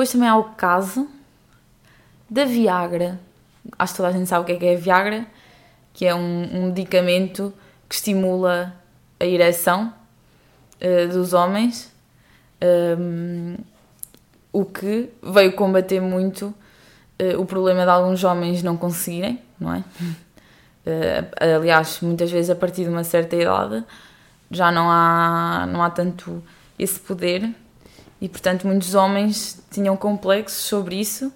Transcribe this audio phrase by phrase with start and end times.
[0.00, 1.06] depois também há o caso
[2.30, 3.20] da Viagra.
[3.78, 5.26] Acho que toda a gente sabe o que é que é a Viagra,
[5.92, 7.52] que é um, um medicamento
[7.86, 8.74] que estimula
[9.18, 9.92] a ereção
[10.80, 11.92] uh, dos homens,
[12.98, 13.56] um,
[14.50, 19.78] o que veio combater muito uh, o problema de alguns homens não conseguirem, não é?
[19.80, 23.84] Uh, aliás, muitas vezes a partir de uma certa idade
[24.50, 26.42] já não há, não há tanto
[26.78, 27.54] esse poder
[28.20, 31.32] e, portanto, muitos homens tinham complexos sobre isso.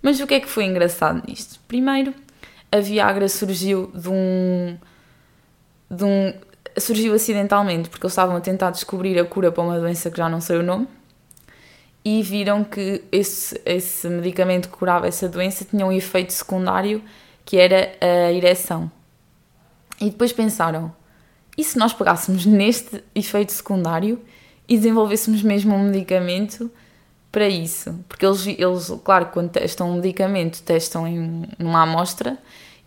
[0.00, 1.58] Mas o que é que foi engraçado nisto?
[1.66, 2.14] Primeiro,
[2.70, 4.78] a Viagra surgiu de um.
[5.90, 6.32] De um
[6.78, 10.28] surgiu acidentalmente, porque eles estavam a tentar descobrir a cura para uma doença que já
[10.28, 10.86] não sei o nome
[12.04, 17.02] e viram que esse, esse medicamento que curava essa doença tinha um efeito secundário
[17.44, 18.90] que era a ereção.
[20.00, 20.90] E depois pensaram:
[21.56, 24.20] e se nós pegássemos neste efeito secundário
[24.68, 26.70] e desenvolvêssemos mesmo um medicamento
[27.32, 27.98] para isso?
[28.08, 32.36] Porque eles, eles claro, quando testam um medicamento, testam em numa amostra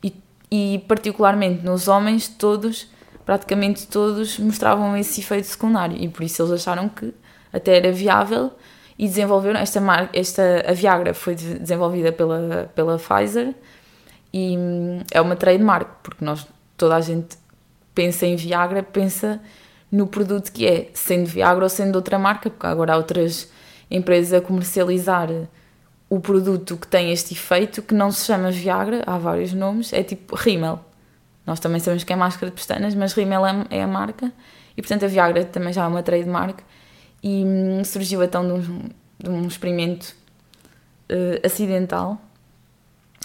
[0.04, 0.14] e,
[0.52, 2.88] e, particularmente nos homens, todos,
[3.26, 7.14] praticamente todos, mostravam esse efeito secundário e por isso eles acharam que
[7.52, 8.52] até era viável
[8.98, 13.56] e desenvolveram esta marca, esta a Viagra foi desenvolvida pela pela Pfizer
[14.34, 17.38] e hum, é uma trademark, porque nós, toda a gente
[17.94, 19.42] pensa em Viagra, pensa
[19.92, 23.52] no produto que é, sendo Viagra ou sendo outra marca, porque agora há outras
[23.90, 25.30] empresas a comercializar
[26.10, 30.04] o produto que tem este efeito, que não se chama Viagra, há vários nomes, é
[30.04, 30.80] tipo Rimmel.
[31.46, 34.32] Nós também sabemos que é máscara de pestanas, mas Rimmel é, é a marca,
[34.78, 36.60] e portanto a Viagra também já é uma trademark,
[37.24, 38.90] e hum, surgiu então de um,
[39.20, 40.16] de um experimento
[41.10, 42.20] uh, acidental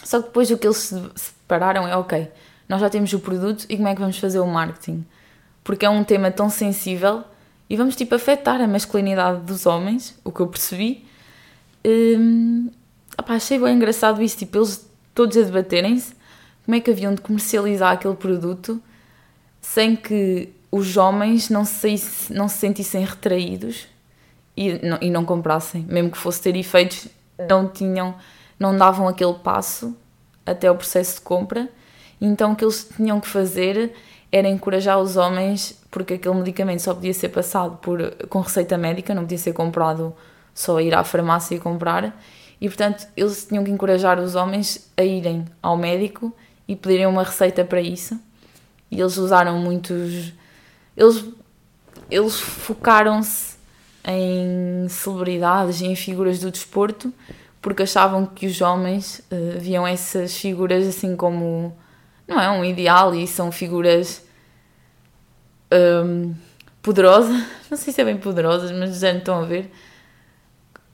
[0.07, 2.31] só que depois o que eles se separaram é ok,
[2.69, 5.05] nós já temos o produto e como é que vamos fazer o marketing?
[5.67, 7.25] Porque é um tema tão sensível
[7.69, 11.05] e vamos tipo afetar a masculinidade dos homens, o que eu percebi.
[11.85, 12.71] Hum,
[13.19, 16.15] opá, achei bem engraçado isso, tipo, eles todos a debaterem-se
[16.65, 18.81] como é que haviam de comercializar aquele produto
[19.61, 21.97] sem que os homens não se,
[22.31, 23.89] não se sentissem retraídos
[24.57, 27.09] e não, e não comprassem, mesmo que fosse ter efeitos,
[27.49, 28.15] não tinham
[28.57, 29.97] não davam aquele passo
[30.47, 31.69] até o processo de compra.
[32.21, 33.93] Então o que eles tinham que fazer
[34.31, 39.15] era encorajar os homens, porque aquele medicamento só podia ser passado por, com receita médica,
[39.15, 40.15] não podia ser comprado
[40.55, 42.19] só ir à farmácia e comprar.
[42.61, 46.35] E portanto eles tinham que encorajar os homens a irem ao médico
[46.67, 48.19] e pedirem uma receita para isso.
[48.91, 50.33] E eles usaram muitos.
[50.97, 51.25] Eles,
[52.11, 53.57] eles focaram-se
[54.05, 57.13] em celebridades e em figuras do desporto
[57.67, 61.77] porque achavam que os homens uh, viam essas figuras assim como
[62.27, 64.25] não é um ideal e são figuras
[65.73, 66.35] um,
[66.83, 69.71] poderosas, não sei se é bem poderosas, mas já estão a ver.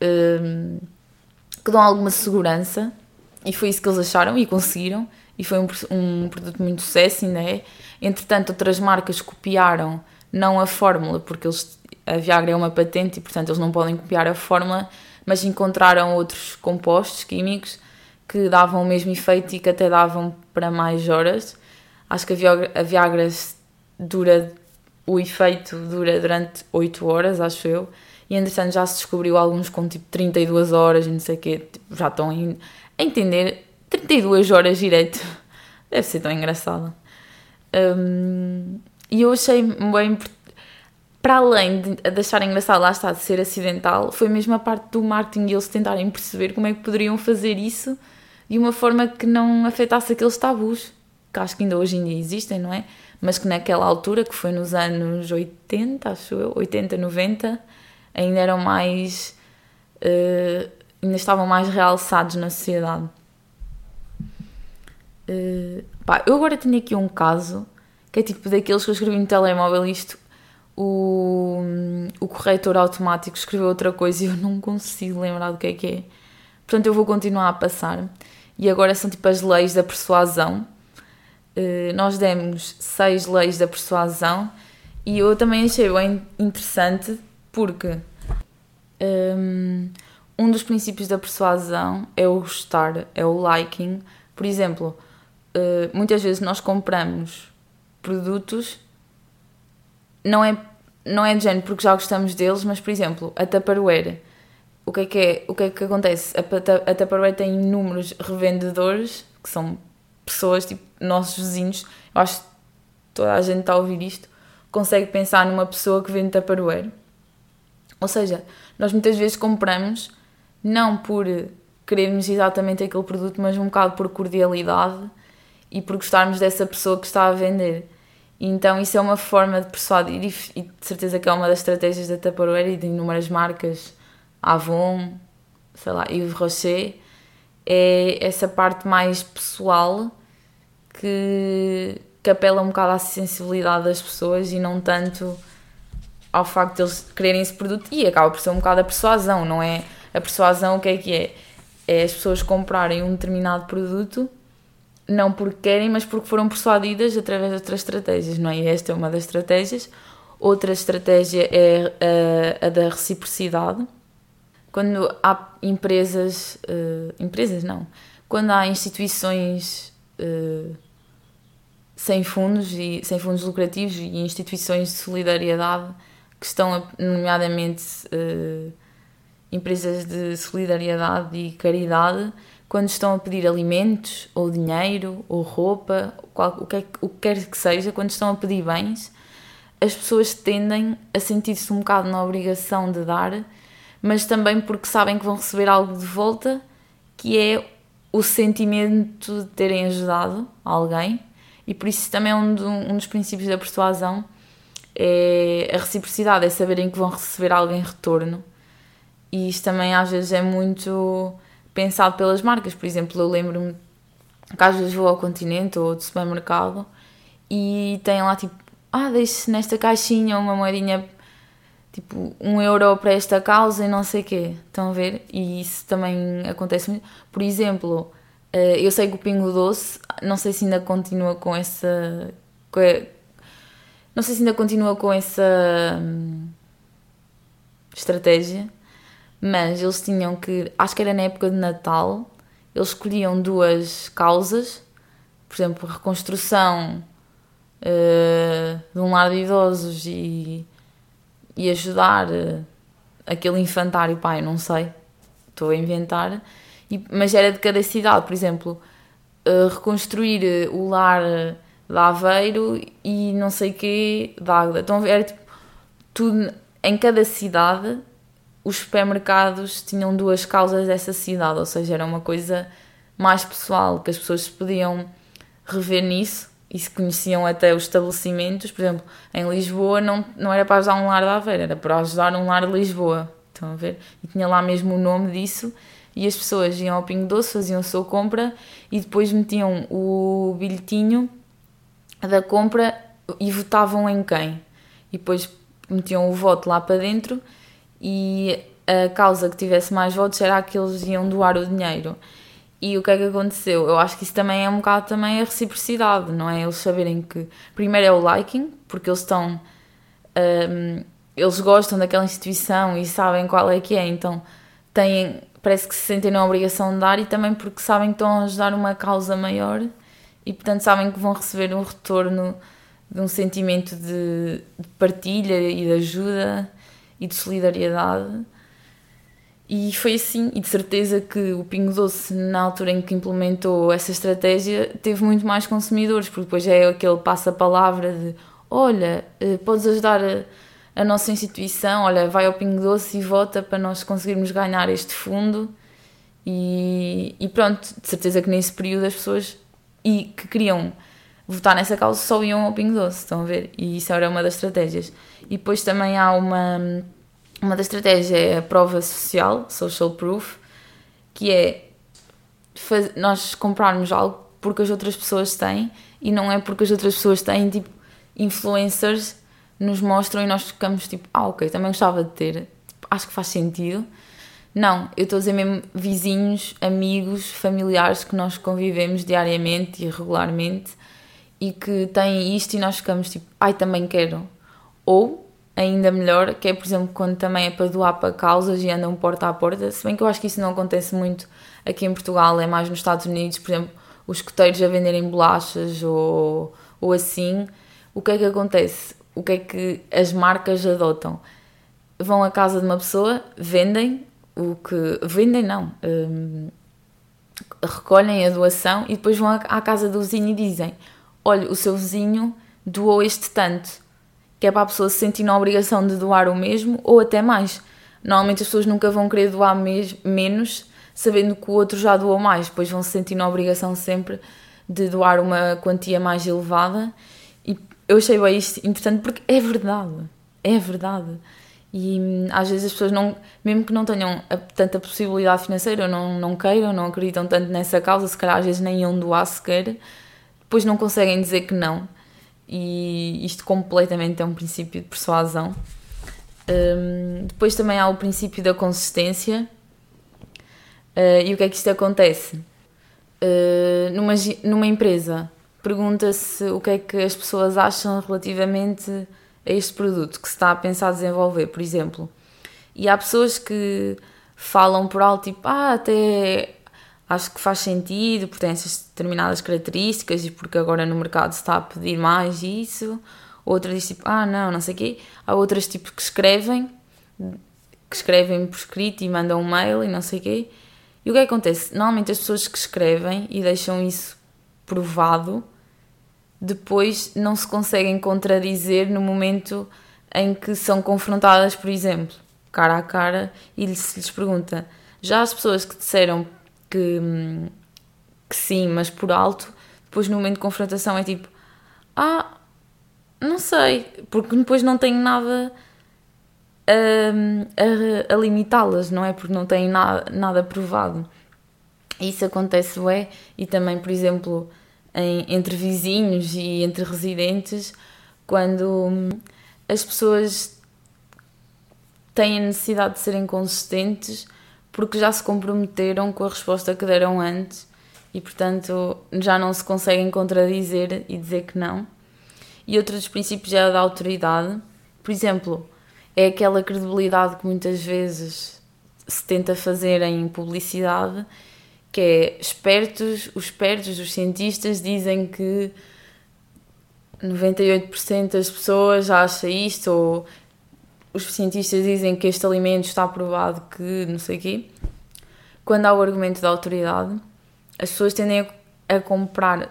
[0.02, 0.78] Um,
[1.64, 2.92] que dão alguma segurança.
[3.44, 5.08] E foi isso que eles acharam e conseguiram.
[5.38, 7.64] E foi um, um produto muito sucesso ainda é.
[8.00, 13.22] Entretanto outras marcas copiaram não a fórmula porque eles, a Viagra é uma patente e
[13.22, 14.88] portanto eles não podem copiar a fórmula
[15.26, 17.78] mas encontraram outros compostos químicos
[18.32, 21.54] que davam o mesmo efeito e que até davam para mais horas.
[22.08, 23.28] Acho que a Viagra,
[24.00, 24.50] dura,
[25.06, 27.90] o efeito dura durante 8 horas, acho eu,
[28.30, 31.58] e entretanto já se descobriu alguns com tipo 32 horas e não sei o quê,
[31.70, 35.20] tipo, já estão a entender 32 horas direito.
[35.90, 36.92] Deve ser tão engraçado.
[37.74, 40.16] Um, e eu achei bem
[41.20, 45.02] para além de achar engraçado lá está de ser acidental, foi mesmo a parte do
[45.02, 47.98] marketing e eles tentarem perceber como é que poderiam fazer isso
[48.52, 50.92] de uma forma que não afetasse aqueles tabus,
[51.32, 52.84] que acho que ainda hoje dia existem, não é?
[53.18, 57.58] Mas que naquela altura, que foi nos anos 80, acho eu, 80, 90,
[58.12, 59.34] ainda eram mais.
[59.96, 60.70] Uh,
[61.02, 63.08] ainda estavam mais realçados na sociedade.
[65.26, 67.66] Uh, pá, eu agora tenho aqui um caso
[68.10, 70.18] que é tipo daqueles que eu escrevi no telemóvel isto
[70.76, 71.62] o,
[72.20, 75.86] o corretor automático escreveu outra coisa e eu não consigo lembrar do que é que
[75.86, 76.04] é.
[76.66, 78.08] Portanto, eu vou continuar a passar.
[78.58, 80.66] E agora são tipo as leis da persuasão.
[81.56, 84.50] Uh, nós demos seis leis da persuasão
[85.04, 87.18] e eu também achei bem interessante
[87.50, 87.98] porque um,
[89.00, 89.90] ehm,
[90.38, 94.00] um dos princípios da persuasão é o gostar, é o liking.
[94.34, 94.96] Por exemplo,
[95.54, 97.52] uh, muitas vezes nós compramos
[98.00, 98.80] produtos
[100.24, 100.56] não é,
[101.04, 104.20] não é de género porque já gostamos deles, mas por exemplo, a Tupperware.
[104.84, 106.34] O que é que, é, o que, é que acontece?
[106.36, 109.78] A, a Tupperware tem inúmeros revendedores que são
[110.24, 111.84] pessoas, tipo, nossos vizinhos.
[112.14, 112.46] Eu acho que
[113.14, 114.28] toda a gente está a ouvir isto.
[114.70, 116.90] consegue pensar numa pessoa que vende Tupperware.
[118.00, 118.42] Ou seja,
[118.78, 120.10] nós muitas vezes compramos
[120.62, 121.26] não por
[121.86, 125.10] querermos exatamente aquele produto, mas um bocado por cordialidade
[125.70, 127.88] e por gostarmos dessa pessoa que está a vender.
[128.40, 130.22] Então isso é uma forma de persuadir
[130.56, 133.94] e de certeza que é uma das estratégias da Tupperware e de inúmeras marcas,
[134.42, 135.14] Avon,
[135.74, 136.96] sei lá, Yves Rocher,
[137.64, 140.10] é essa parte mais pessoal
[140.94, 145.38] que, que apela um bocado à sensibilidade das pessoas e não tanto
[146.32, 149.44] ao facto de eles quererem esse produto e acaba por ser um bocado a persuasão,
[149.44, 149.84] não é?
[150.12, 151.34] A persuasão o que é que é?
[151.86, 154.28] É as pessoas comprarem um determinado produto
[155.08, 158.56] não porque querem, mas porque foram persuadidas através de outras estratégias, não é?
[158.56, 159.90] E esta é uma das estratégias.
[160.38, 161.92] Outra estratégia é
[162.60, 163.86] a, a da reciprocidade.
[164.72, 167.86] Quando há empresas, uh, empresas não,
[168.26, 170.74] quando há instituições uh,
[171.94, 175.94] sem fundos e sem fundos lucrativos e instituições de solidariedade
[176.40, 178.72] que estão, nomeadamente, uh,
[179.52, 182.32] empresas de solidariedade e caridade,
[182.66, 187.16] quando estão a pedir alimentos, ou dinheiro, ou roupa, qual, o, que é, o que
[187.20, 189.12] quer que seja, quando estão a pedir bens,
[189.78, 193.44] as pessoas tendem a sentir-se um bocado na obrigação de dar,
[194.02, 196.60] mas também porque sabem que vão receber algo de volta,
[197.16, 197.64] que é
[198.12, 201.20] o sentimento de terem ajudado alguém,
[201.66, 204.24] e por isso também é um, do, um dos princípios da persuasão,
[204.94, 208.44] é a reciprocidade, é saberem que vão receber algo em retorno.
[209.30, 211.32] E isto também às vezes é muito
[211.72, 212.74] pensado pelas marcas.
[212.74, 213.74] Por exemplo, eu lembro-me
[214.54, 216.84] que às vezes vou ao continente ou do supermercado
[217.50, 218.54] e tem lá tipo,
[218.92, 221.08] ah, deixe nesta caixinha uma moedinha
[221.92, 224.56] tipo um euro para esta causa e não sei o quê.
[224.66, 225.24] Estão a ver?
[225.32, 227.04] E isso também acontece muito.
[227.30, 228.12] Por exemplo,
[228.52, 232.32] eh, eu sei que o Pingo Doce, não sei se ainda continua com essa.
[234.14, 235.42] não sei se ainda continua com essa
[236.00, 236.48] hum,
[237.94, 238.68] estratégia
[239.42, 242.30] mas eles tinham que, acho que era na época de Natal,
[242.72, 244.80] eles escolhiam duas causas,
[245.48, 247.02] por exemplo, reconstrução
[247.82, 250.64] uh, de um lar de idosos e,
[251.56, 252.64] e ajudar uh,
[253.26, 254.92] aquele infantário, pai, não sei,
[255.48, 256.42] estou a inventar,
[256.90, 258.80] e, mas era de cada cidade, por exemplo,
[259.46, 261.22] uh, reconstruir o lar
[261.88, 264.80] de Aveiro e não sei quê de Águeda.
[264.80, 265.40] Então era tipo,
[266.14, 266.52] tudo
[266.82, 267.98] em cada cidade
[268.64, 272.68] os supermercados tinham duas causas dessa cidade, ou seja, era uma coisa
[273.18, 275.06] mais pessoal, que as pessoas podiam
[275.66, 278.70] rever nisso e se conheciam até os estabelecimentos.
[278.70, 279.04] Por exemplo,
[279.34, 282.46] em Lisboa não, não era para ajudar um lar da Aveira, era para ajudar um
[282.46, 283.30] lar de Lisboa.
[283.52, 283.98] Estão a ver?
[284.24, 285.72] E tinha lá mesmo o nome disso
[286.16, 288.54] e as pessoas iam ao Pingo Doce, faziam a sua compra
[288.90, 291.28] e depois metiam o bilhetinho
[292.20, 292.98] da compra
[293.38, 294.60] e votavam em quem.
[295.12, 295.50] E depois
[295.90, 297.40] metiam o voto lá para dentro
[298.00, 302.16] e a causa que tivesse mais votos era a que eles iam doar o dinheiro.
[302.82, 303.86] E o que é que aconteceu?
[303.88, 306.62] Eu acho que isso também é um bocado também a reciprocidade, não é?
[306.62, 309.60] Eles saberem que primeiro é o liking, porque eles estão.
[310.36, 311.04] Um,
[311.36, 314.42] eles gostam daquela instituição e sabem qual é que é, então
[314.92, 318.40] têm, parece que se sentem na obrigação de dar e também porque sabem que estão
[318.40, 319.80] a ajudar uma causa maior
[320.44, 322.54] e portanto sabem que vão receber um retorno
[323.10, 326.70] de um sentimento de, de partilha e de ajuda
[327.20, 328.44] e de solidariedade.
[329.74, 333.90] E foi assim, e de certeza que o Pingo Doce, na altura em que implementou
[333.90, 338.36] essa estratégia, teve muito mais consumidores, porque depois é aquele passa-palavra de
[338.70, 340.44] olha, eh, podes ajudar a,
[340.94, 345.14] a, nossa instituição, olha, vai ao Pingo Doce e vota para nós conseguirmos ganhar este
[345.14, 345.74] fundo.
[346.44, 349.56] E, e pronto, de certeza que nesse período as pessoas
[350.04, 350.92] e que queriam
[351.48, 353.70] votar nessa causa só iam ao Pingo Doce, estão a ver?
[353.78, 355.10] E isso era uma das estratégias.
[355.44, 357.02] E depois também há uma,
[357.62, 360.56] uma das estratégias, é a prova social, social proof,
[361.32, 361.88] que é
[362.74, 365.90] faz, nós comprarmos algo porque as outras pessoas têm
[366.20, 367.88] e não é porque as outras pessoas têm, tipo,
[368.36, 369.36] influencers
[369.78, 373.32] nos mostram e nós ficamos tipo, ah, ok, também gostava de ter, tipo, acho que
[373.32, 374.06] faz sentido.
[374.74, 380.92] Não, eu estou a dizer mesmo vizinhos, amigos, familiares que nós convivemos diariamente e regularmente
[381.60, 384.48] e que têm isto e nós ficamos tipo, ai, também quero.
[385.04, 388.90] Ou, ainda melhor, que é, por exemplo, quando também é para doar para causas e
[388.90, 391.48] andam porta a porta, se bem que eu acho que isso não acontece muito
[391.84, 393.90] aqui em Portugal, é mais nos Estados Unidos, por exemplo,
[394.26, 397.66] os escoteiros a venderem bolachas ou, ou assim.
[398.14, 399.14] O que é que acontece?
[399.34, 401.40] O que é que as marcas adotam?
[402.18, 405.18] Vão à casa de uma pessoa, vendem o que.
[405.22, 405.92] Vendem não.
[406.02, 406.68] Hum,
[407.82, 410.94] recolhem a doação e depois vão à casa do vizinho e dizem:
[411.44, 412.54] olha, o seu vizinho
[412.86, 414.01] doou este tanto.
[414.62, 417.42] Que é para a pessoa se sentir na obrigação de doar o mesmo ou até
[417.42, 417.82] mais.
[418.22, 422.68] Normalmente as pessoas nunca vão querer doar menos sabendo que o outro já doou mais,
[422.68, 424.40] depois vão se sentir na obrigação sempre
[424.88, 427.12] de doar uma quantia mais elevada.
[427.66, 427.76] E
[428.06, 430.30] eu achei bem isto importante porque é verdade,
[430.62, 431.40] é verdade.
[431.92, 434.42] E hum, às vezes as pessoas, não, mesmo que não tenham
[434.76, 438.64] tanta possibilidade financeira, ou não, não queiram, não acreditam tanto nessa causa, se calhar às
[438.64, 439.96] vezes nem iam doar sequer,
[440.60, 442.06] depois não conseguem dizer que não
[442.68, 445.74] e isto completamente é um princípio de persuasão.
[446.68, 449.68] Um, depois também há o princípio da consistência.
[451.16, 452.56] Uh, e o que é que isto acontece?
[453.42, 455.50] Uh, numa, numa empresa,
[455.82, 459.10] pergunta-se o que é que as pessoas acham relativamente
[459.66, 462.30] a este produto que se está a pensar desenvolver, por exemplo.
[462.94, 464.16] E há pessoas que
[464.56, 466.76] falam por alto, tipo, ah, até
[467.32, 471.60] acho que faz sentido porque tem essas determinadas características e porque agora no mercado se
[471.60, 473.18] está a pedir mais isso.
[473.64, 475.18] Outra diz tipo, ah não, não sei o quê.
[475.46, 476.90] Há outras tipo que escrevem,
[478.10, 480.70] que escrevem por escrito e mandam um mail e não sei o quê.
[481.24, 481.94] E o é que acontece?
[481.94, 484.36] Normalmente as pessoas que escrevem e deixam isso
[484.84, 485.64] provado,
[486.60, 489.88] depois não se conseguem contradizer no momento
[490.34, 492.36] em que são confrontadas, por exemplo,
[492.70, 494.86] cara a cara, e se lhes pergunta.
[495.22, 496.46] Já as pessoas que disseram
[496.92, 497.20] que,
[498.48, 499.72] que sim, mas por alto,
[500.04, 501.48] depois no momento de confrontação é tipo,
[502.14, 502.58] ah,
[503.40, 505.72] não sei, porque depois não tenho nada
[506.86, 509.32] a, a, a limitá-las, não é?
[509.32, 511.26] Porque não têm nada, provado.
[512.20, 514.70] Isso acontece, é, e também, por exemplo,
[515.14, 517.94] em, entre vizinhos e entre residentes,
[518.46, 519.30] quando
[519.88, 520.78] as pessoas
[522.34, 524.46] têm a necessidade de serem consistentes
[524.92, 527.88] porque já se comprometeram com a resposta que deram antes
[528.32, 532.06] e, portanto, já não se conseguem contradizer e dizer que não.
[532.86, 534.78] E outro dos princípios é a da autoridade.
[535.22, 535.88] Por exemplo,
[536.36, 538.82] é aquela credibilidade que muitas vezes
[539.26, 541.46] se tenta fazer em publicidade,
[542.10, 545.90] que é espertos, os espertos, os cientistas dizem que
[547.42, 550.46] 98% das pessoas acha isto ou
[551.32, 554.90] os cientistas dizem que este alimento está provado que não sei o quê,
[555.84, 557.34] quando há o argumento da autoridade,
[557.98, 559.88] as pessoas tendem a, a comprar.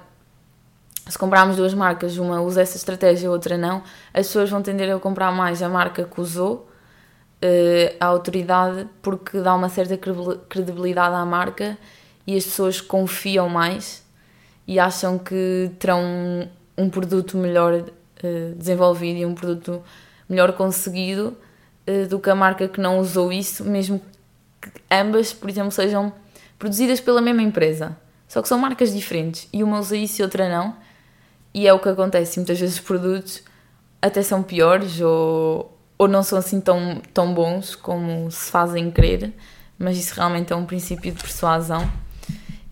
[1.08, 3.84] Se comprarmos duas marcas, uma usa essa estratégia e outra não,
[4.14, 6.70] as pessoas vão tender a comprar mais a marca que usou,
[7.42, 9.98] uh, a autoridade, porque dá uma certa
[10.48, 11.78] credibilidade à marca
[12.26, 14.06] e as pessoas confiam mais
[14.68, 19.84] e acham que terão um produto melhor uh, desenvolvido e um produto
[20.32, 21.38] melhor conseguido
[21.86, 24.02] uh, do que a marca que não usou isso, mesmo
[24.62, 26.14] que ambas, por exemplo, sejam
[26.58, 27.98] produzidas pela mesma empresa.
[28.28, 30.74] Só que são marcas diferentes e uma usa isso e outra não.
[31.54, 32.40] E é o que acontece.
[32.40, 33.44] Muitas vezes os produtos
[34.02, 39.34] até são piores ou, ou não são assim tão, tão bons como se fazem crer,
[39.78, 41.92] mas isso realmente é um princípio de persuasão.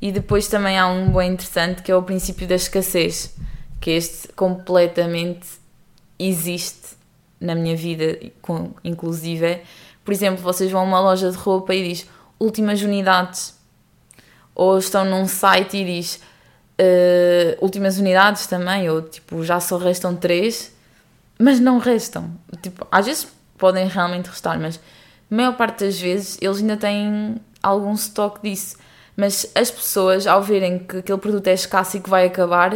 [0.01, 3.35] E depois também há um bem interessante que é o princípio da escassez,
[3.81, 5.45] que este completamente
[6.17, 6.98] existe
[7.39, 8.19] na minha vida,
[8.83, 9.61] inclusive,
[10.03, 12.07] por exemplo, vocês vão a uma loja de roupa e diz
[12.39, 13.57] últimas unidades,
[14.55, 16.21] ou estão num site e diz
[16.79, 20.75] uh, últimas unidades também, ou tipo já só restam três,
[21.37, 22.31] mas não restam.
[22.61, 23.27] Tipo, às vezes
[23.57, 24.79] podem realmente restar, mas
[25.31, 28.77] a maior parte das vezes eles ainda têm algum estoque disso.
[29.15, 32.73] Mas as pessoas, ao verem que aquele produto é escasso e que vai acabar,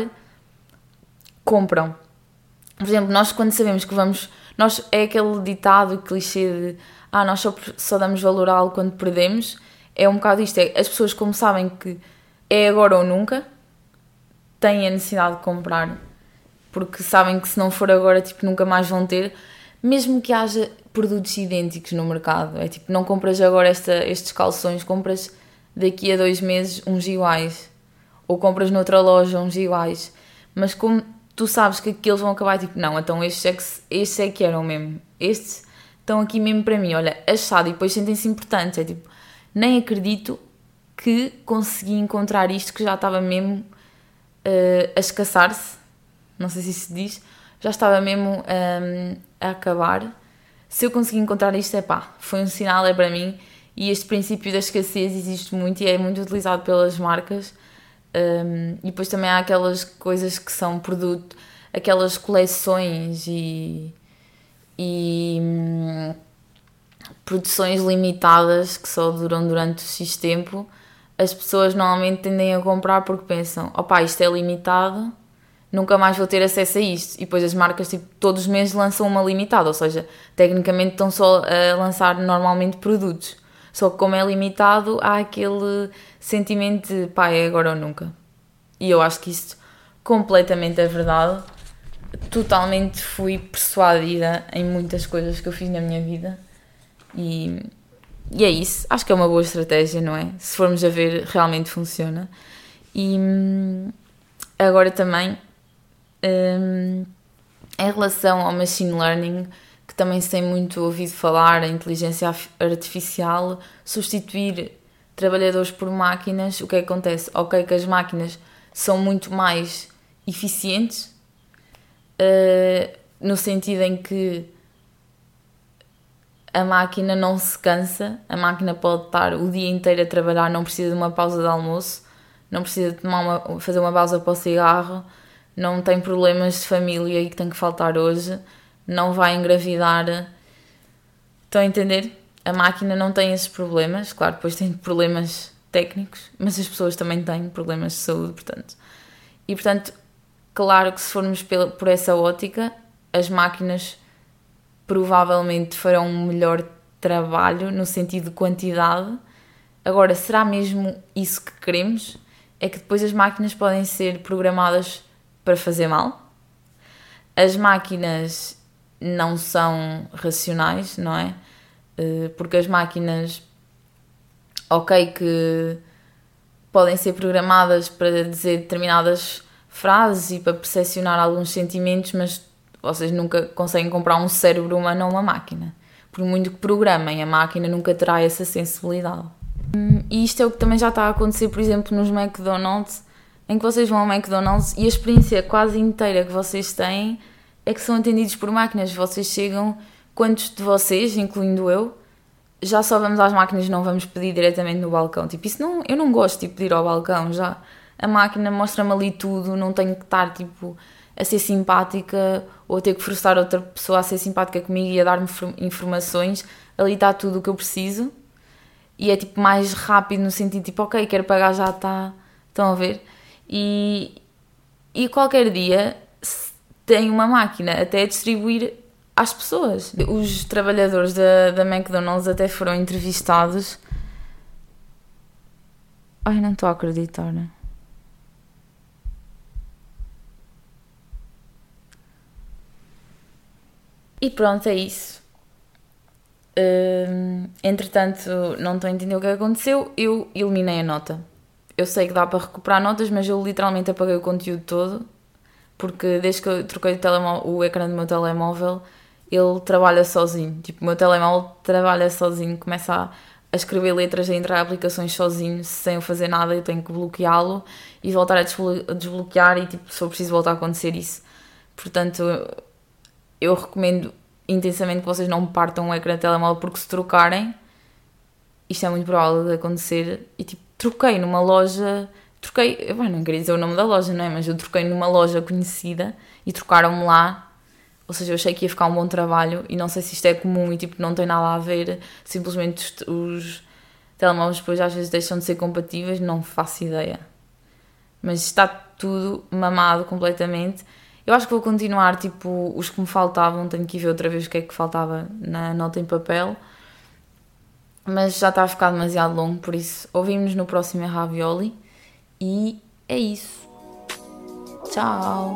[1.46, 1.96] compram.
[2.78, 6.78] Por exemplo, nós quando sabemos que vamos nós, é aquele ditado, clichê de
[7.12, 9.58] ah, nós só, só damos valor a algo quando perdemos.
[9.96, 12.00] É um bocado isto, é, as pessoas como sabem que
[12.50, 13.46] é agora ou nunca,
[14.60, 15.98] têm a necessidade de comprar,
[16.72, 19.34] porque sabem que se não for agora, tipo, nunca mais vão ter,
[19.82, 22.58] mesmo que haja produtos idênticos no mercado.
[22.60, 25.32] É tipo, não compras agora esta, estes calções, compras
[25.76, 27.70] daqui a dois meses uns iguais.
[28.28, 30.14] Ou compras noutra loja uns iguais.
[30.56, 31.04] Mas como
[31.36, 34.44] tu sabes que aqueles vão acabar tipo, não, então estes é que, estes é que
[34.44, 35.66] eram mesmo, estes
[36.00, 39.10] estão aqui mesmo para mim, olha, achado, e depois sentem-se importantes, é tipo,
[39.54, 40.40] nem acredito
[40.96, 45.78] que consegui encontrar isto que já estava mesmo uh, a escassar-se,
[46.38, 47.22] não sei se isso diz,
[47.60, 50.14] já estava mesmo um, ehm, a acabar.
[50.68, 53.40] Se eu consegui encontrar isto, é pá, foi um sinal, é para mim.
[53.76, 57.54] E este princípio da escassez existe muito e é muito utilizado pelas marcas
[58.16, 61.36] um, e depois também há aquelas coisas que são produto,
[61.74, 63.94] aquelas coleções e,
[64.78, 66.14] e hum,
[67.26, 70.68] produções limitadas que só duram durante X tempo.
[71.18, 75.12] As pessoas normalmente tendem a comprar porque pensam: opá, isto é limitado,
[75.72, 77.16] nunca mais vou ter acesso a isto.
[77.16, 81.10] E depois as marcas, tipo, todos os meses lançam uma limitada, ou seja, tecnicamente estão
[81.10, 83.43] só a lançar normalmente produtos.
[83.74, 85.90] Só que como é limitado, há aquele
[86.20, 88.14] sentimento de pá, é agora ou nunca.
[88.80, 89.58] E eu acho que isto
[90.04, 91.44] completamente é verdade.
[92.30, 96.40] Totalmente fui persuadida em muitas coisas que eu fiz na minha vida.
[97.16, 97.64] E,
[98.32, 98.86] e é isso.
[98.90, 100.28] Acho que é uma boa estratégia, não é?
[100.38, 102.30] Se formos a ver, realmente funciona.
[102.94, 103.18] E
[104.60, 105.36] agora também
[106.24, 107.06] um,
[107.80, 109.48] em relação ao machine learning,
[109.94, 112.28] que também se tem muito ouvido falar, a inteligência
[112.60, 114.72] artificial, substituir
[115.16, 117.30] trabalhadores por máquinas, o que, é que acontece?
[117.32, 118.40] Ok, que as máquinas
[118.74, 119.88] são muito mais
[120.28, 121.14] eficientes,
[122.20, 124.50] uh, no sentido em que
[126.52, 130.64] a máquina não se cansa, a máquina pode estar o dia inteiro a trabalhar, não
[130.64, 132.04] precisa de uma pausa de almoço,
[132.50, 135.06] não precisa de uma, fazer uma pausa para o cigarro,
[135.56, 138.40] não tem problemas de família e que tem que faltar hoje,
[138.88, 140.32] não vai engravidar.
[141.46, 142.20] Estão a entender?
[142.46, 147.24] A máquina não tem esses problemas, claro, depois tem problemas técnicos, mas as pessoas também
[147.24, 148.76] têm problemas de saúde, portanto.
[149.48, 149.94] E portanto,
[150.54, 152.72] claro que se formos por essa ótica,
[153.12, 153.98] as máquinas
[154.86, 156.64] provavelmente farão um melhor
[157.00, 159.18] trabalho no sentido de quantidade.
[159.84, 162.18] Agora, será mesmo isso que queremos?
[162.60, 165.04] É que depois as máquinas podem ser programadas
[165.44, 166.32] para fazer mal.
[167.36, 168.58] As máquinas
[169.04, 171.34] não são racionais, não é?
[171.98, 173.44] Eh, porque as máquinas,
[174.70, 175.78] ok, que
[176.72, 182.42] podem ser programadas para dizer determinadas frases e para percepcionar alguns sentimentos, mas
[182.82, 185.76] vocês nunca conseguem comprar um cérebro humano a uma máquina.
[186.12, 189.28] Por muito que programem, a máquina nunca terá essa sensibilidade.
[190.10, 193.04] E isto é o que também já está a acontecer, por exemplo, nos McDonald's
[193.48, 197.20] em que vocês vão ao McDonald's e a experiência quase inteira que vocês têm
[197.66, 198.94] é que são atendidos por máquinas.
[198.94, 199.78] Vocês chegam,
[200.14, 201.98] quantos de vocês, incluindo eu,
[202.62, 205.28] já só vamos às máquinas, não vamos pedir diretamente no balcão.
[205.28, 207.58] Tipo, isso não, eu não gosto de ir ao balcão já.
[207.98, 210.78] A máquina mostra-me ali tudo, não tenho que estar tipo
[211.16, 215.00] a ser simpática ou a ter que frustrar outra pessoa a ser simpática comigo e
[215.00, 216.46] a dar-me informações.
[216.78, 218.12] Ali está tudo o que eu preciso
[218.98, 222.14] e é tipo mais rápido no sentido tipo, ok, quero pagar, já está.
[222.50, 223.04] Estão a ver?
[223.50, 224.22] E,
[224.94, 225.98] e qualquer dia
[226.86, 228.74] tem uma máquina até a distribuir
[229.16, 229.94] às pessoas.
[230.08, 233.80] Os trabalhadores da, da McDonald's até foram entrevistados.
[236.26, 237.32] Ai, não estou a acreditar.
[237.32, 237.50] Né?
[244.22, 245.22] E pronto, é isso.
[246.58, 249.92] Hum, entretanto, não estou a entender o que aconteceu.
[249.98, 251.20] Eu eliminei a nota
[251.78, 255.06] eu sei que dá para recuperar notas, mas eu literalmente apaguei o conteúdo todo,
[255.84, 256.98] porque desde que eu troquei
[257.44, 258.82] o, o ecrã do meu telemóvel,
[259.30, 260.62] ele trabalha sozinho.
[260.64, 263.10] Tipo, o meu telemóvel trabalha sozinho, começa a,
[263.52, 267.66] a escrever letras, a entrar aplicações sozinho, sem eu fazer nada, eu tenho que bloqueá-lo
[268.02, 268.44] e voltar a
[268.94, 271.22] desbloquear e, tipo, se preciso voltar a acontecer isso.
[271.76, 272.24] Portanto,
[273.42, 274.14] eu recomendo
[274.48, 277.54] intensamente que vocês não partam o ecrã do telemóvel, porque se trocarem,
[278.70, 282.10] isto é muito provável de acontecer e, tipo, troquei numa loja.
[282.44, 284.30] Troquei, eu não queria dizer o nome da loja, não é?
[284.30, 286.14] Mas eu troquei numa loja conhecida
[286.46, 287.50] e trocaram-me lá.
[288.06, 290.26] Ou seja, eu achei que ia ficar um bom trabalho e não sei se isto
[290.26, 292.02] é comum e tipo não tem nada a ver.
[292.26, 293.64] Simplesmente os, os
[294.18, 297.18] telemóveis depois às vezes deixam de ser compatíveis, não faço ideia.
[298.22, 300.84] Mas está tudo mamado completamente.
[301.26, 304.46] Eu acho que vou continuar, tipo, os que me faltavam, tenho que ver outra vez
[304.46, 306.58] o que é que faltava na nota em papel
[308.06, 311.74] mas já está a ficar demasiado longo, por isso ouvimos no próximo Ravioli
[312.44, 313.70] e é isso.
[314.92, 315.56] Tchau!